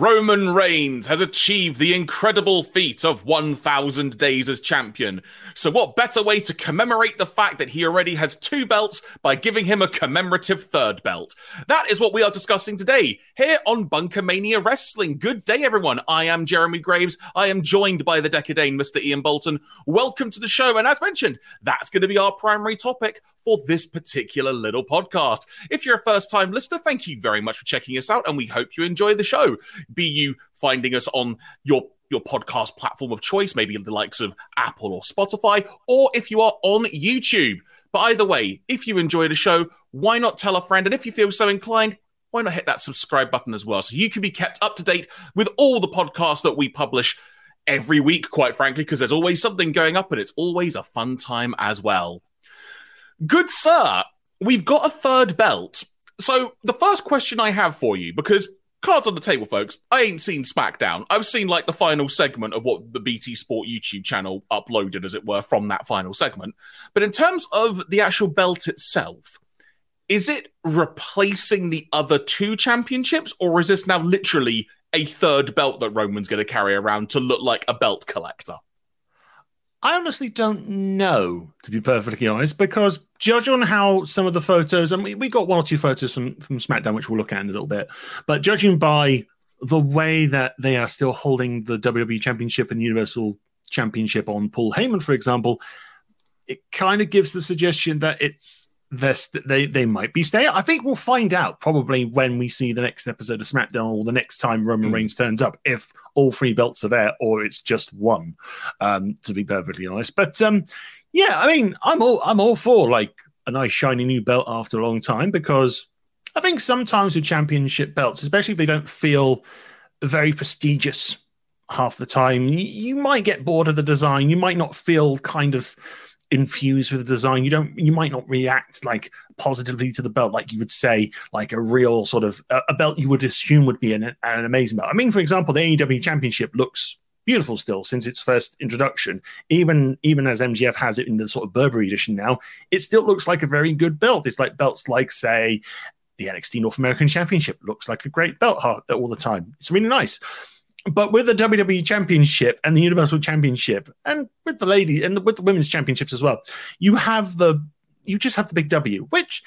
[0.00, 5.20] Roman Reigns has achieved the incredible feat of 1,000 days as champion.
[5.52, 9.34] So, what better way to commemorate the fact that he already has two belts by
[9.34, 11.34] giving him a commemorative third belt?
[11.66, 15.18] That is what we are discussing today here on Bunkamania Wrestling.
[15.18, 16.00] Good day, everyone.
[16.08, 17.18] I am Jeremy Graves.
[17.36, 19.02] I am joined by the Dekker Dane Mr.
[19.02, 19.60] Ian Bolton.
[19.84, 20.78] Welcome to the show.
[20.78, 25.40] And as mentioned, that's going to be our primary topic for this particular little podcast.
[25.70, 28.36] If you're a first time listener, thank you very much for checking us out, and
[28.36, 29.56] we hope you enjoy the show.
[29.92, 34.34] Be you finding us on your your podcast platform of choice, maybe the likes of
[34.56, 37.58] Apple or Spotify, or if you are on YouTube.
[37.92, 40.86] But either way, if you enjoy the show, why not tell a friend?
[40.86, 41.96] And if you feel so inclined,
[42.30, 44.82] why not hit that subscribe button as well so you can be kept up to
[44.82, 47.16] date with all the podcasts that we publish
[47.66, 51.16] every week, quite frankly, because there's always something going up and it's always a fun
[51.16, 52.22] time as well.
[53.26, 54.04] Good sir,
[54.40, 55.84] we've got a third belt.
[56.20, 58.48] So the first question I have for you, because
[58.80, 61.04] cards on the table, folks, I ain't seen SmackDown.
[61.10, 65.14] I've seen like the final segment of what the BT Sport YouTube channel uploaded, as
[65.14, 66.54] it were, from that final segment.
[66.94, 69.38] But in terms of the actual belt itself,
[70.08, 75.80] is it replacing the other two championships, or is this now literally a third belt
[75.80, 78.56] that Roman's going to carry around to look like a belt collector?
[79.82, 84.40] I honestly don't know, to be perfectly honest, because judge on how some of the
[84.40, 87.32] photos, and we, we got one or two photos from, from SmackDown, which we'll look
[87.32, 87.88] at in a little bit,
[88.26, 89.26] but judging by
[89.62, 93.38] the way that they are still holding the WWE Championship and Universal
[93.70, 95.60] Championship on Paul Heyman, for example,
[96.46, 100.48] it kind of gives the suggestion that it's they they might be staying.
[100.48, 104.04] I think we'll find out probably when we see the next episode of SmackDown or
[104.04, 104.94] the next time Roman mm.
[104.94, 108.34] Reigns turns up if all three belts are there or it's just one.
[108.80, 110.64] Um, to be perfectly honest, but um,
[111.12, 113.14] yeah, I mean, I'm all I'm all for like
[113.46, 115.86] a nice shiny new belt after a long time because
[116.34, 119.44] I think sometimes with championship belts, especially if they don't feel
[120.02, 121.16] very prestigious
[121.70, 124.30] half the time, you, you might get bored of the design.
[124.30, 125.74] You might not feel kind of
[126.30, 127.44] infused with the design.
[127.44, 131.10] You don't, you might not react like positively to the belt, like you would say,
[131.32, 134.44] like a real sort of a, a belt you would assume would be an, an
[134.44, 134.90] amazing belt.
[134.90, 136.96] I mean, for example, the AEW Championship looks
[137.26, 139.22] beautiful still since its first introduction.
[139.48, 142.38] Even even as MJF has it in the sort of Burberry edition now,
[142.70, 144.26] it still looks like a very good belt.
[144.26, 145.60] It's like belts like say
[146.18, 149.52] the NXT North American Championship looks like a great belt all the time.
[149.56, 150.20] It's really nice.
[150.86, 155.20] But with the WWE Championship and the Universal Championship, and with the ladies and the,
[155.20, 156.40] with the women's championships as well,
[156.78, 157.64] you have the
[158.04, 159.42] you just have the big W, which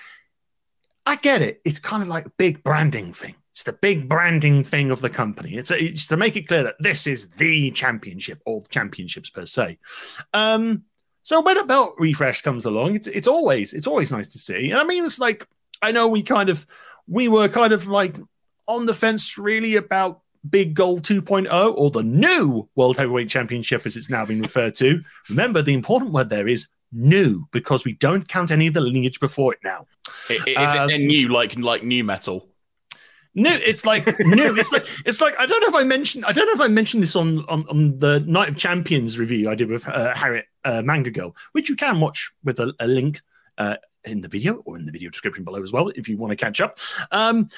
[1.05, 1.61] I get it.
[1.65, 3.35] It's kind of like a big branding thing.
[3.51, 5.55] It's the big branding thing of the company.
[5.55, 9.45] It's, a, it's to make it clear that this is the championship, or championships per
[9.45, 9.77] se.
[10.33, 10.83] Um,
[11.21, 14.71] so when a belt refresh comes along, it's it's always it's always nice to see.
[14.71, 15.47] And I mean, it's like
[15.81, 16.65] I know we kind of
[17.07, 18.15] we were kind of like
[18.67, 23.95] on the fence really about Big Gold 2.0 or the new World Heavyweight Championship, as
[23.95, 25.01] it's now been referred to.
[25.29, 29.19] Remember, the important word there is new because we don't count any of the lineage
[29.19, 29.87] before it now.
[30.29, 32.47] Is um, it new, like like new metal?
[33.35, 34.55] New, it's like new.
[34.57, 36.67] It's like it's like I don't know if I mentioned I don't know if I
[36.67, 40.45] mentioned this on on, on the Night of Champions review I did with uh, Harriet
[40.63, 43.21] uh, Manga Girl, which you can watch with a, a link
[43.57, 46.31] uh, in the video or in the video description below as well if you want
[46.31, 46.77] to catch up.
[47.11, 47.49] Um,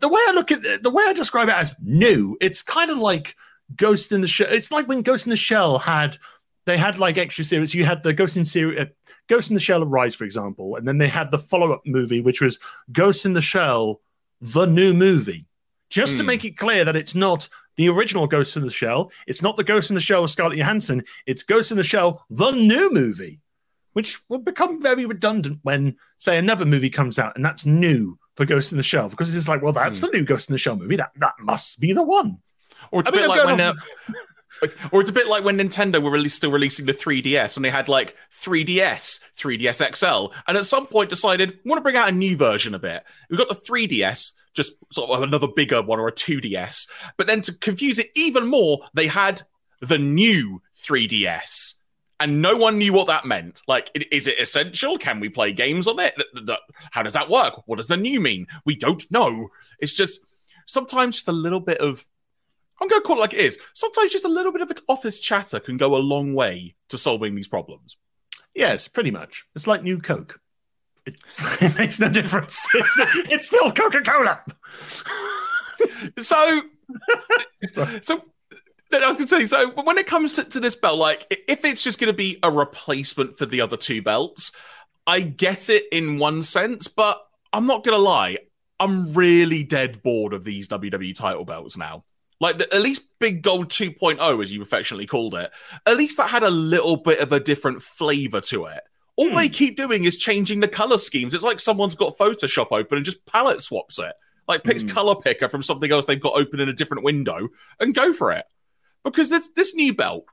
[0.00, 2.90] the way I look at it, the way I describe it as new, it's kind
[2.90, 3.36] of like
[3.76, 4.48] Ghost in the Shell.
[4.50, 6.18] It's like when Ghost in the Shell had
[6.66, 7.74] they had like extra series.
[7.74, 8.86] You had the Ghost in series, uh,
[9.28, 12.20] Ghost in the Shell Arise, for example, and then they had the follow up movie,
[12.20, 12.58] which was
[12.92, 14.00] Ghost in the Shell,
[14.40, 15.46] the new movie,
[15.90, 16.18] just mm.
[16.18, 16.28] to hmm.
[16.28, 19.10] make it clear that it's not the original Ghost in the Shell.
[19.26, 21.02] It's not the Ghost in the Shell of Scarlett Johansson.
[21.26, 23.40] It's Ghost in the Shell, the new movie,
[23.92, 28.44] which will become very redundant when, say, another movie comes out and that's new for
[28.44, 30.02] Ghost in the Shell because it's like, well, that's mm.
[30.02, 30.96] the new Ghost in the Shell movie.
[30.96, 32.38] That that must be the one.
[32.90, 33.74] Or it's I a bit like when.
[34.92, 37.70] Or it's a bit like when Nintendo were really still releasing the 3DS and they
[37.70, 42.08] had like 3DS, 3DS XL, and at some point decided we want to bring out
[42.08, 43.02] a new version of it.
[43.28, 46.88] We've got the 3DS, just sort of another bigger one or a 2DS.
[47.16, 49.42] But then to confuse it even more, they had
[49.80, 51.74] the new 3DS
[52.20, 53.62] and no one knew what that meant.
[53.66, 54.96] Like, is it essential?
[54.98, 56.14] Can we play games on it?
[56.90, 57.66] How does that work?
[57.66, 58.46] What does the new mean?
[58.64, 59.48] We don't know.
[59.80, 60.20] It's just
[60.66, 62.04] sometimes just a little bit of.
[62.80, 63.58] I'm going to call it like it is.
[63.72, 67.34] Sometimes just a little bit of office chatter can go a long way to solving
[67.34, 67.96] these problems.
[68.54, 69.46] Yes, pretty much.
[69.54, 70.40] It's like new Coke.
[71.06, 71.20] It,
[71.60, 72.66] it makes no difference.
[72.74, 73.00] It's,
[73.30, 74.42] it's still Coca Cola.
[76.18, 76.62] so,
[78.02, 78.24] so
[79.02, 81.64] I was going to say, so when it comes to, to this belt, like if
[81.64, 84.52] it's just going to be a replacement for the other two belts,
[85.06, 87.20] I get it in one sense, but
[87.52, 88.38] I'm not going to lie.
[88.80, 92.02] I'm really dead bored of these WWE title belts now.
[92.40, 95.50] Like the, at least Big Gold 2.0, as you affectionately called it,
[95.86, 98.80] at least that had a little bit of a different flavor to it.
[99.16, 99.36] All Hmm.
[99.36, 101.32] they keep doing is changing the color schemes.
[101.34, 104.12] It's like someone's got Photoshop open and just palette swaps it.
[104.48, 104.88] Like picks Hmm.
[104.90, 107.48] color picker from something else they've got open in a different window
[107.78, 108.44] and go for it.
[109.04, 110.24] Because this this new belt,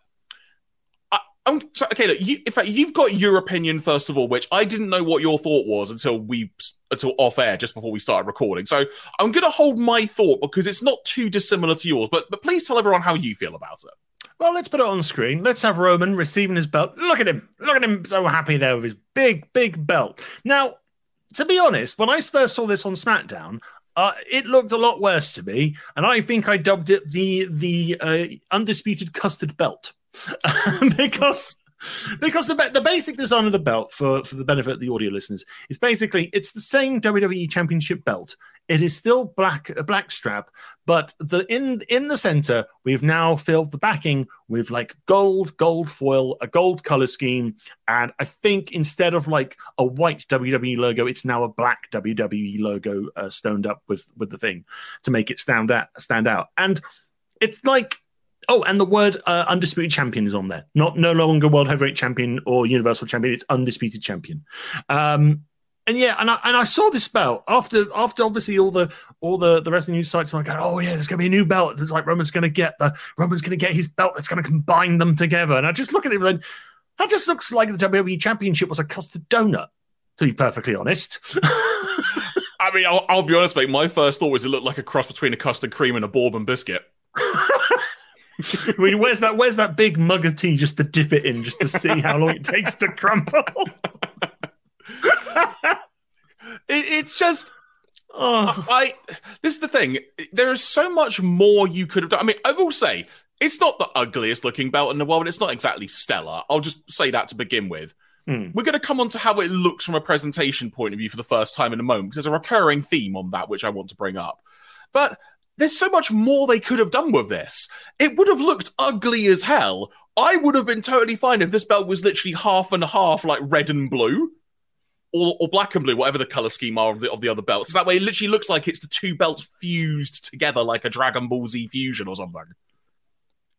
[1.45, 2.07] I'm so, okay.
[2.07, 5.03] Look, you, in fact, you've got your opinion first of all, which I didn't know
[5.03, 6.51] what your thought was until we
[6.91, 8.65] until off air just before we started recording.
[8.65, 8.85] So
[9.19, 12.09] I'm going to hold my thought because it's not too dissimilar to yours.
[12.11, 14.29] But but please tell everyone how you feel about it.
[14.39, 15.43] Well, let's put it on screen.
[15.43, 16.95] Let's have Roman receiving his belt.
[16.97, 17.49] Look at him.
[17.59, 20.23] Look at him so happy there with his big, big belt.
[20.45, 20.75] Now,
[21.35, 23.59] to be honest, when I first saw this on SmackDown,
[23.95, 27.47] uh, it looked a lot worse to me, and I think I dubbed it the
[27.49, 29.93] the uh, undisputed custard belt.
[30.97, 31.55] Because
[32.19, 35.09] because the the basic design of the belt for for the benefit of the audio
[35.09, 38.35] listeners is basically it's the same WWE Championship belt.
[38.67, 40.49] It is still black a black strap,
[40.85, 45.89] but the in in the center we've now filled the backing with like gold, gold
[45.89, 47.55] foil, a gold color scheme,
[47.87, 52.61] and I think instead of like a white WWE logo, it's now a black WWE
[52.61, 54.65] logo uh, stoned up with with the thing
[55.03, 56.47] to make it stand out stand out.
[56.57, 56.79] And
[57.41, 57.97] it's like
[58.49, 60.65] oh, and the word uh, undisputed champion is on there.
[60.75, 63.33] Not no longer world heavyweight champion or universal champion.
[63.33, 64.45] It's undisputed champion.
[64.89, 65.43] Um,
[65.87, 69.37] and yeah, and I and I saw this belt after after obviously all the all
[69.37, 71.81] the the wrestling news sites were like, oh yeah, there's gonna be a new belt.
[71.81, 75.15] It's like Roman's gonna get the Roman's gonna get his belt that's gonna combine them
[75.15, 75.55] together.
[75.55, 76.43] And I just look at it and
[76.97, 79.67] that just looks like the WWE Championship was a custard donut.
[80.17, 81.19] To be perfectly honest.
[82.59, 83.69] I mean, I'll, I'll be honest, mate.
[83.71, 86.07] My first thought was it looked like a cross between a custard cream and a
[86.07, 86.83] bourbon biscuit.
[88.77, 89.37] I mean, where's that?
[89.37, 92.17] Where's that big mug of tea just to dip it in, just to see how
[92.17, 93.43] long it takes to crumble?
[96.67, 97.51] It, it's just
[98.13, 98.93] oh, I.
[99.41, 99.99] This is the thing.
[100.31, 102.19] There is so much more you could have done.
[102.19, 103.05] I mean, I will say
[103.39, 105.27] it's not the ugliest looking belt in the world.
[105.27, 106.43] It's not exactly stellar.
[106.49, 107.93] I'll just say that to begin with.
[108.27, 108.49] Hmm.
[108.53, 111.09] We're going to come on to how it looks from a presentation point of view
[111.09, 113.63] for the first time in a moment because there's a recurring theme on that which
[113.63, 114.39] I want to bring up.
[114.93, 115.17] But
[115.57, 117.67] there's so much more they could have done with this.
[117.99, 119.91] It would have looked ugly as hell.
[120.17, 123.39] I would have been totally fine if this belt was literally half and half, like
[123.43, 124.31] red and blue,
[125.13, 127.41] or, or black and blue, whatever the color scheme are of the, of the other
[127.41, 127.71] belts.
[127.71, 130.89] So that way, it literally looks like it's the two belts fused together, like a
[130.89, 132.43] Dragon Ball Z fusion or something.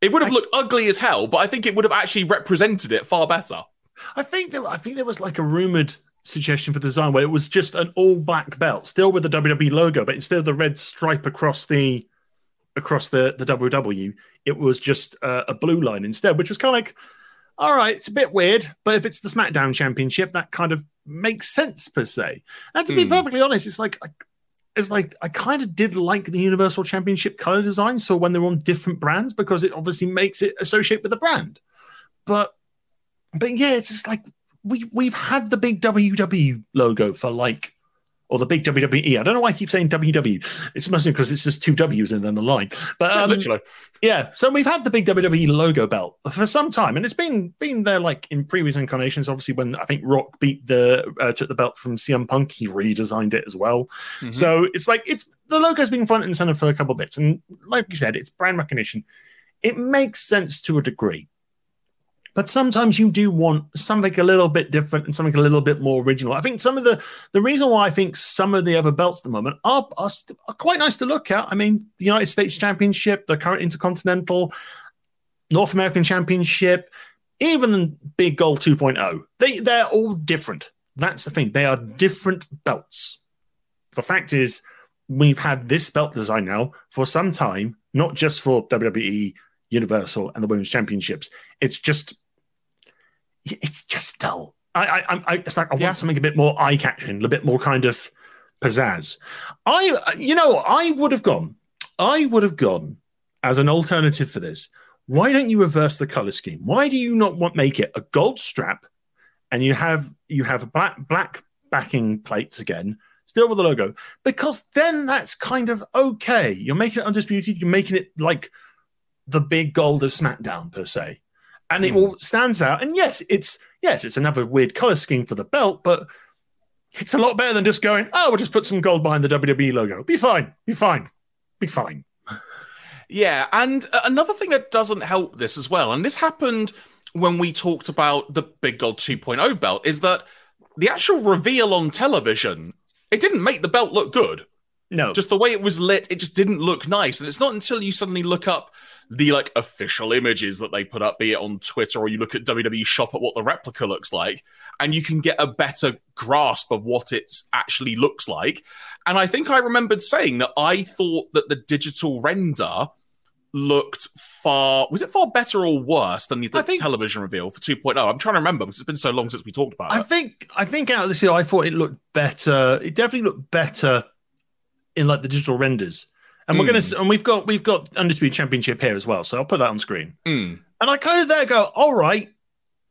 [0.00, 2.24] It would have I- looked ugly as hell, but I think it would have actually
[2.24, 3.62] represented it far better.
[4.16, 7.22] I think there, I think there was like a rumored suggestion for the design where
[7.24, 10.44] it was just an all black belt, still with the WWE logo, but instead of
[10.44, 12.06] the red stripe across the
[12.76, 14.14] across the the WW,
[14.46, 16.94] it was just uh, a blue line instead, which was kind of like,
[17.58, 20.84] all right, it's a bit weird, but if it's the SmackDown Championship, that kind of
[21.04, 22.42] makes sense per se.
[22.74, 23.10] And to be Hmm.
[23.10, 23.98] perfectly honest, it's like.
[24.74, 27.98] It's like I kind of did like the Universal Championship color design.
[27.98, 31.60] So when they're on different brands, because it obviously makes it associate with the brand.
[32.24, 32.54] But
[33.38, 34.24] but yeah, it's just like
[34.64, 37.74] we we've had the big WW logo for like
[38.28, 39.18] or the big WWE.
[39.20, 40.70] I don't know why I keep saying WW.
[40.74, 42.70] It's mostly because it's just two W's and then a line.
[42.98, 43.60] But Yeah, um, literally.
[44.00, 47.52] yeah, so we've had the big WWE logo belt for some time, and it's been
[47.58, 49.28] been there like in previous incarnations.
[49.28, 52.66] Obviously, when I think Rock beat the uh, took the belt from CM Punk, he
[52.68, 53.90] redesigned it as well.
[54.20, 54.32] Mhm.
[54.32, 57.18] So it's like it's the logo's been front and center for a couple of bits,
[57.18, 59.04] and like you said, it's brand recognition.
[59.62, 61.28] It makes sense to a degree,
[62.34, 65.80] but sometimes you do want something a little bit different and something a little bit
[65.80, 66.32] more original.
[66.32, 69.20] I think some of the the reason why I think some of the other belts
[69.20, 70.10] at the moment are are,
[70.48, 71.48] are quite nice to look at.
[71.50, 74.52] I mean, the United States Championship, the current Intercontinental,
[75.50, 76.92] North American Championship,
[77.40, 79.24] even the Big Gold 2.0.
[79.38, 80.72] They they're all different.
[80.96, 81.52] That's the thing.
[81.52, 83.18] They are different belts.
[83.94, 84.62] The fact is,
[85.08, 89.34] we've had this belt design now for some time, not just for WWE,
[89.70, 91.30] Universal, and the Women's Championships.
[91.60, 92.14] It's just,
[93.44, 94.54] it's just dull.
[94.74, 95.88] I, I, I- it's like I Yeah.
[95.88, 98.10] want something a bit more eye catching, a bit more kind of
[98.60, 99.18] pizzazz.
[99.66, 101.56] I, you know, I would have gone.
[101.98, 102.96] I would have gone
[103.42, 104.68] as an alternative for this.
[105.06, 106.60] Why don't you reverse the color scheme?
[106.64, 108.86] Why do you not want make it a gold strap,
[109.50, 113.94] and you have you have a black black backing plates again, still with the logo?
[114.24, 116.52] Because then that's kind of okay.
[116.52, 117.60] You're making it undisputed.
[117.60, 118.50] You're making it like
[119.26, 121.20] the big gold of SmackDown per se,
[121.74, 121.96] and it Hmm.
[121.96, 122.82] all stands out.
[122.82, 126.06] And yes, it's yes, it's another weird color scheme for the belt, but
[126.92, 129.28] it's a lot better than just going, oh, we'll just put some gold behind the
[129.28, 130.02] WWE logo.
[130.04, 130.52] Be fine.
[130.66, 131.08] Be fine.
[131.58, 132.04] Be fine.
[133.08, 136.72] Yeah, and uh, another thing that doesn't help this as well, and this happened
[137.12, 140.22] when we talked about the Big Gold 2.0 belt, is that
[140.78, 142.72] the actual reveal on television,
[143.10, 144.46] it didn't make the belt look good.
[144.92, 145.12] No.
[145.12, 147.20] Just the way it was lit, it just didn't look nice.
[147.20, 148.70] And it's not until you suddenly look up
[149.10, 152.34] the like official images that they put up, be it on Twitter or you look
[152.34, 154.44] at WWE shop at what the replica looks like,
[154.80, 158.64] and you can get a better grasp of what it actually looks like.
[159.06, 162.86] And I think I remembered saying that I thought that the digital render
[163.54, 167.60] looked far was it far better or worse than the I think- television reveal for
[167.60, 170.00] 2.0 i'm trying to remember because it's been so long since we talked about I
[170.00, 172.80] it think I think out of this year, I thought it looked better.
[172.82, 174.04] It definitely looked better
[174.96, 176.06] in like the digital renders.
[176.48, 176.72] And we're Hmm.
[176.74, 179.24] gonna and we've got we've got undisputed championship here as well.
[179.24, 180.14] So I'll put that on screen.
[180.26, 180.58] Mm.
[180.80, 182.30] And I kind of there go, all right,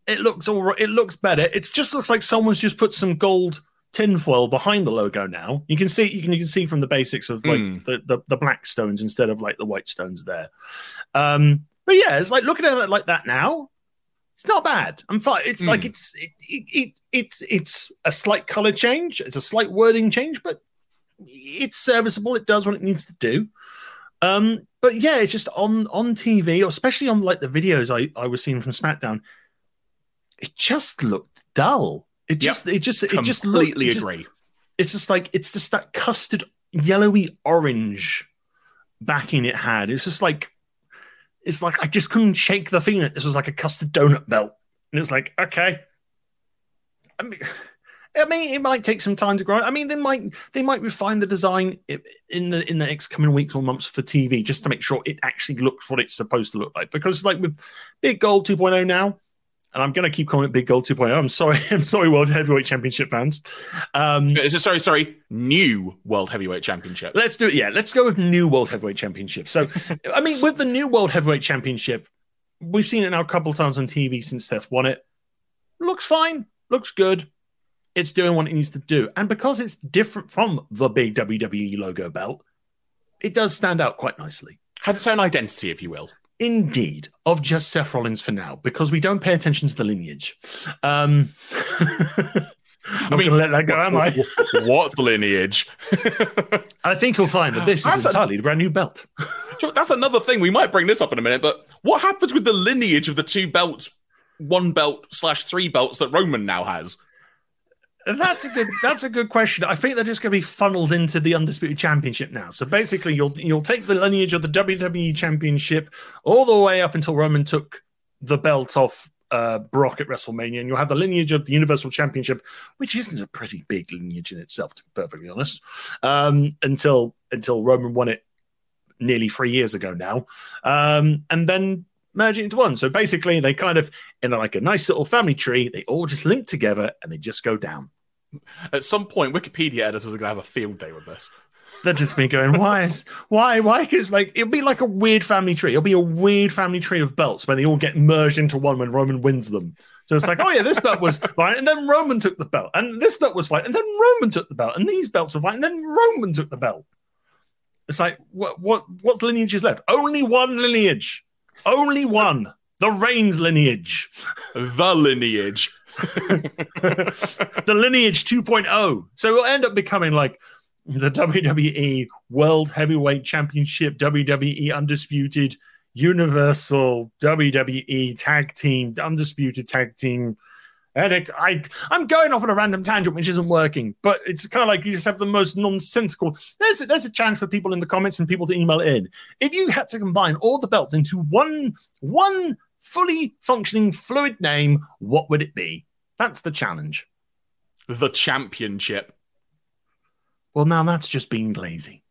[0.07, 0.79] it looks all right.
[0.79, 1.43] It looks better.
[1.53, 5.63] It just looks like someone's just put some gold tinfoil behind the logo now.
[5.67, 7.83] You can see you can you can see from the basics of like Mm.
[7.85, 10.49] the, the the black stones instead of like the white stones there.
[11.13, 13.69] Um, but yeah, it's like looking at it like that now.
[14.35, 15.03] It's not bad.
[15.09, 15.41] I'm fine.
[15.45, 15.85] It's like Mm.
[15.85, 19.19] it's it, it, it it's it's a slight color change.
[19.19, 20.61] It's a slight wording change, but
[21.27, 22.35] it's serviceable.
[22.35, 23.47] It does what it needs to do.
[24.21, 28.11] Um, but yeah, it's just on on TV, or especially on like the videos I,
[28.19, 29.21] I was seeing from SmackDown.
[30.39, 32.07] It just looked dull.
[32.27, 34.27] It just it just it just looked, completely it just- agree
[34.81, 38.27] it's just like it's just that custard yellowy orange
[38.99, 39.89] backing it had.
[39.91, 40.51] It's just like
[41.43, 44.27] it's like I just couldn't shake the feeling that this was like a custard donut
[44.27, 44.53] belt.
[44.91, 45.79] And it's like, okay.
[47.19, 47.39] I mean
[48.17, 49.59] I mean, it might take some time to grow.
[49.59, 53.33] I mean, they might they might refine the design in the in the next coming
[53.33, 56.51] weeks or months for TV just to make sure it actually looks what it's supposed
[56.51, 56.91] to look like.
[56.91, 57.57] Because like with
[58.01, 59.17] Big Gold 2.0 now,
[59.73, 61.17] and I'm going to keep calling it Big Gold 2.0.
[61.17, 63.41] I'm sorry, I'm sorry, World Heavyweight Championship fans.
[63.93, 67.53] Um, Uh, sorry sorry new world heavyweight championship Let's do it.
[67.53, 69.47] Yeah, let's go with new World Heavyweight Championship.
[69.47, 69.67] So,
[70.13, 72.07] I mean, with the new World Heavyweight Championship,
[72.59, 75.05] we've seen it now a couple of times on TV since Seth won it.
[75.79, 77.29] Looks fine, looks good.
[77.95, 79.09] It's doing what it needs to do.
[79.17, 82.43] And because it's different from the big WWE logo belt,
[83.19, 84.59] it does stand out quite nicely.
[84.81, 86.09] has its own identity if you will
[86.41, 90.39] Indeed, of just Seth Rollins for now, because we don't pay attention to the lineage.
[90.81, 91.29] Um,
[91.79, 94.11] I'm mean, going to let that go, am I?
[94.63, 95.69] what's the lineage
[96.83, 99.05] I think you'll find that this That's is entirely a brand new belt.
[99.75, 100.39] That's another thing.
[100.39, 103.15] We might bring this up in a minute, but what happens with the lineage of
[103.15, 103.91] the two belts,
[104.39, 106.97] one belt slash three belts that Roman now has?
[108.05, 108.67] That's a good.
[108.81, 109.63] That's a good question.
[109.63, 112.49] I think they're just going to be funneled into the undisputed championship now.
[112.49, 115.93] So basically, you'll you'll take the lineage of the WWE championship
[116.23, 117.83] all the way up until Roman took
[118.21, 121.91] the belt off uh, Brock at WrestleMania, and you'll have the lineage of the Universal
[121.91, 122.43] Championship,
[122.77, 125.61] which isn't a pretty big lineage in itself, to be perfectly honest.
[126.03, 128.25] Um, until until Roman won it
[128.99, 130.25] nearly three years ago now,
[130.63, 132.75] um, and then merge it into one.
[132.75, 133.89] So basically, they kind of
[134.21, 137.43] in like a nice little family tree, they all just link together and they just
[137.43, 137.89] go down.
[138.71, 141.29] At some point, Wikipedia editors are going to have a field day with this.
[141.83, 143.83] They're just me going, why is why why?
[143.83, 145.71] Because like it'll be like a weird family tree.
[145.71, 148.77] It'll be a weird family tree of belts where they all get merged into one
[148.77, 149.75] when Roman wins them.
[150.05, 152.71] So it's like, oh yeah, this belt was fine, and then Roman took the belt,
[152.73, 155.41] and this belt was fine, and then Roman took the belt, and these belts were
[155.41, 156.85] fine, and then Roman took the belt.
[157.87, 159.81] It's like what what what lineage is left?
[159.87, 161.25] Only one lineage,
[161.65, 162.53] only one.
[162.79, 164.09] The Reigns lineage,
[164.55, 165.71] The lineage.
[165.97, 169.05] the lineage 2.0.
[169.13, 170.39] So it'll end up becoming like
[170.85, 175.57] the WWE World Heavyweight Championship, WWE Undisputed
[175.93, 180.37] Universal, WWE Tag Team, Undisputed Tag Team.
[180.95, 184.45] And it, I, I'm going off on a random tangent, which isn't working, but it's
[184.45, 186.37] kind of like you just have the most nonsensical.
[186.59, 189.07] There's a, there's a chance for people in the comments and people to email in.
[189.39, 194.85] If you had to combine all the belts into one one fully functioning fluid name,
[194.99, 195.85] what would it be?
[196.17, 197.07] That's the challenge.
[197.87, 199.15] The championship.
[200.53, 202.03] Well, now that's just being lazy.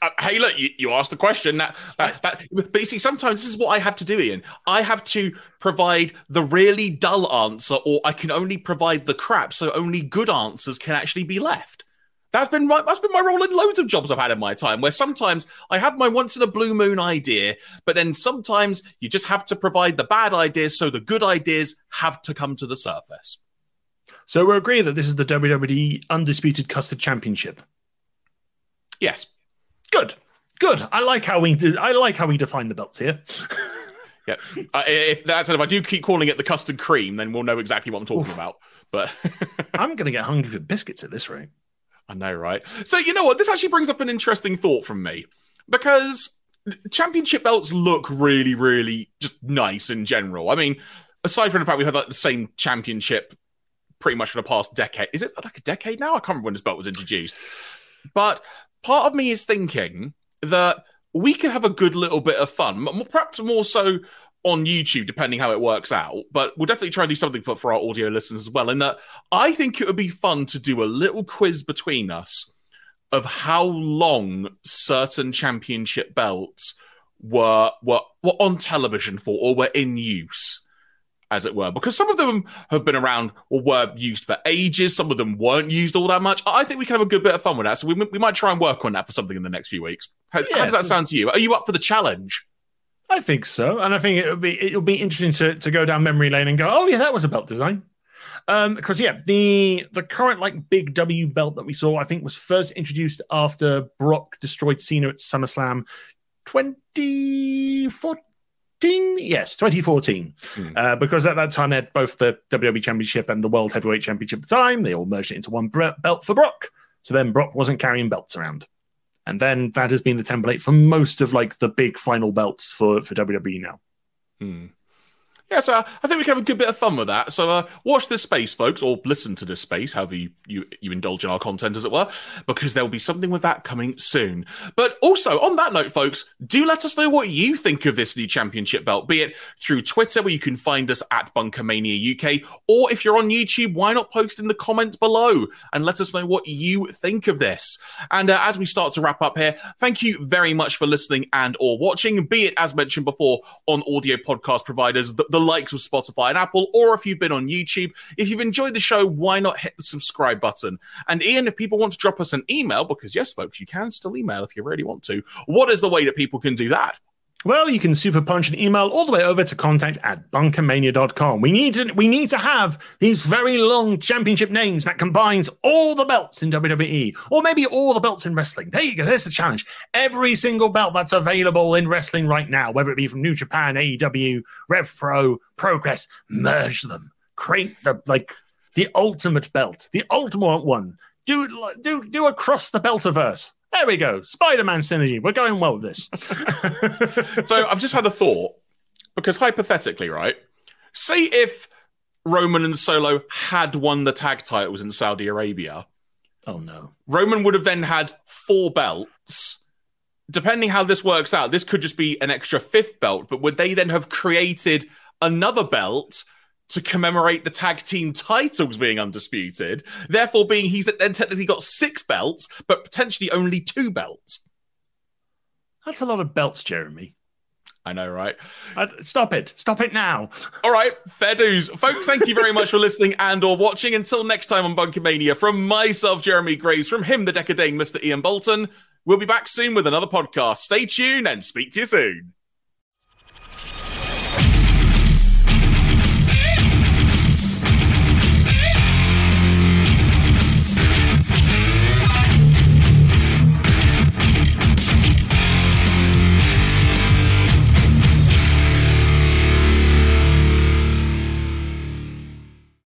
[0.00, 1.58] Uh, hey, look, you, you asked the question.
[1.58, 4.42] That, that, that, but you see, sometimes this is what I have to do, Ian.
[4.66, 9.52] I have to provide the really dull answer, or I can only provide the crap,
[9.52, 11.84] so only good answers can actually be left.
[12.30, 14.52] That's been my that's been my role in loads of jobs I've had in my
[14.52, 18.82] time, where sometimes I have my once in a blue moon idea, but then sometimes
[19.00, 22.54] you just have to provide the bad ideas, so the good ideas have to come
[22.56, 23.38] to the surface.
[24.26, 27.62] So we agree that this is the WWE Undisputed Custard Championship.
[29.00, 29.26] Yes,
[29.90, 30.14] Good,
[30.58, 30.86] good.
[30.92, 31.76] I like how we did.
[31.76, 33.22] I like how we define the belts here.
[34.28, 34.36] yeah.
[34.74, 37.58] Uh, if that's if I do keep calling it the custard cream, then we'll know
[37.58, 38.34] exactly what I'm talking Oof.
[38.34, 38.56] about.
[38.90, 39.10] But
[39.74, 41.48] I'm going to get hungry for biscuits at this rate.
[42.08, 42.62] I know, right?
[42.84, 43.38] So you know what?
[43.38, 45.26] This actually brings up an interesting thought from me
[45.68, 46.30] because
[46.90, 50.50] championship belts look really, really just nice in general.
[50.50, 50.76] I mean,
[51.24, 53.34] aside from the fact we've had like the same championship
[53.98, 55.08] pretty much for the past decade.
[55.12, 56.14] Is it like a decade now?
[56.14, 57.36] I can't remember when this belt was introduced.
[58.14, 58.42] But
[58.82, 62.86] part of me is thinking that we could have a good little bit of fun,
[63.10, 63.98] perhaps more so
[64.44, 66.24] on YouTube, depending how it works out.
[66.30, 68.70] But we'll definitely try and do something for, for our audio listeners as well.
[68.70, 68.98] And that
[69.32, 72.52] I think it would be fun to do a little quiz between us
[73.10, 76.74] of how long certain championship belts
[77.20, 80.64] were were were on television for or were in use
[81.30, 84.96] as it were, because some of them have been around or were used for ages.
[84.96, 86.42] Some of them weren't used all that much.
[86.46, 87.78] I think we can have a good bit of fun with that.
[87.78, 89.82] So we, we might try and work on that for something in the next few
[89.82, 90.08] weeks.
[90.30, 91.30] How, how does that sound to you?
[91.30, 92.44] Are you up for the challenge?
[93.10, 95.70] I think so, and I think it would be it would be interesting to to
[95.70, 97.82] go down memory lane and go, oh yeah, that was a belt design.
[98.48, 102.22] Um, because yeah, the the current like big W belt that we saw, I think,
[102.22, 105.86] was first introduced after Brock destroyed Cena at SummerSlam
[106.46, 108.22] 2014.
[108.82, 110.34] Yes, 2014.
[110.40, 110.68] Hmm.
[110.76, 114.02] Uh, because at that time they had both the WWE Championship and the World Heavyweight
[114.02, 114.82] Championship at the time.
[114.82, 116.70] They all merged it into one belt for Brock.
[117.02, 118.66] So then Brock wasn't carrying belts around.
[119.26, 122.72] And then that has been the template for most of like the big final belts
[122.72, 123.80] for, for WWE now.
[124.40, 124.66] Hmm
[125.50, 127.32] yeah, so I think we can have a good bit of fun with that.
[127.32, 130.92] So uh, watch this space, folks, or listen to this space, however you, you, you
[130.92, 132.10] indulge in our content, as it were,
[132.46, 134.44] because there will be something with that coming soon.
[134.76, 138.14] But also, on that note, folks, do let us know what you think of this
[138.14, 142.46] new championship belt, be it through Twitter, where you can find us at Bunkamania UK,
[142.66, 146.12] or if you're on YouTube, why not post in the comments below and let us
[146.12, 147.78] know what you think of this.
[148.10, 151.26] And uh, as we start to wrap up here, thank you very much for listening
[151.32, 155.44] and or watching, be it, as mentioned before, on audio podcast providers, the, the the
[155.44, 157.92] likes of Spotify and Apple, or if you've been on YouTube.
[158.16, 160.78] If you've enjoyed the show, why not hit the subscribe button?
[161.06, 163.90] And Ian, if people want to drop us an email, because yes, folks, you can
[163.90, 166.68] still email if you really want to, what is the way that people can do
[166.70, 166.98] that?
[167.44, 171.40] Well, you can super punch an email all the way over to contact at bunkamania.com.
[171.40, 175.94] We need to we need to have these very long championship names that combines all
[175.94, 178.70] the belts in WWE, or maybe all the belts in wrestling.
[178.70, 179.04] There you go.
[179.04, 179.64] There's the challenge.
[179.94, 183.76] Every single belt that's available in wrestling right now, whether it be from New Japan,
[183.76, 187.12] AEW, Rev Pro, Progress, merge them.
[187.36, 188.32] Create the like
[188.74, 190.98] the ultimate belt, the ultimate one.
[191.24, 191.46] Do
[191.82, 193.52] do do across the beltiverse.
[193.72, 194.22] There we go.
[194.22, 195.22] Spider Man synergy.
[195.22, 196.08] We're going well with this.
[197.46, 198.52] so I've just had a thought
[199.14, 200.36] because hypothetically, right?
[200.92, 201.68] Say if
[202.24, 205.86] Roman and Solo had won the tag titles in Saudi Arabia.
[206.46, 206.92] Oh no.
[207.06, 209.62] Roman would have then had four belts.
[210.30, 213.56] Depending how this works out, this could just be an extra fifth belt, but would
[213.56, 214.86] they then have created
[215.22, 216.24] another belt
[216.68, 222.02] to commemorate the tag team titles being undisputed, therefore being he's then technically got six
[222.02, 224.44] belts, but potentially only two belts.
[225.84, 227.14] That's a lot of belts, Jeremy.
[227.88, 228.36] I know, right?
[228.76, 229.54] Uh, stop it.
[229.56, 230.28] Stop it now.
[230.64, 231.68] All right, fair dues.
[231.70, 233.94] Folks, thank you very much for listening and or watching.
[233.94, 238.02] Until next time on Bunkamania, from myself, Jeremy Graves, from him, the Dekker Dane Mr.
[238.02, 238.68] Ian Bolton,
[239.06, 240.58] we'll be back soon with another podcast.
[240.58, 242.34] Stay tuned and speak to you soon.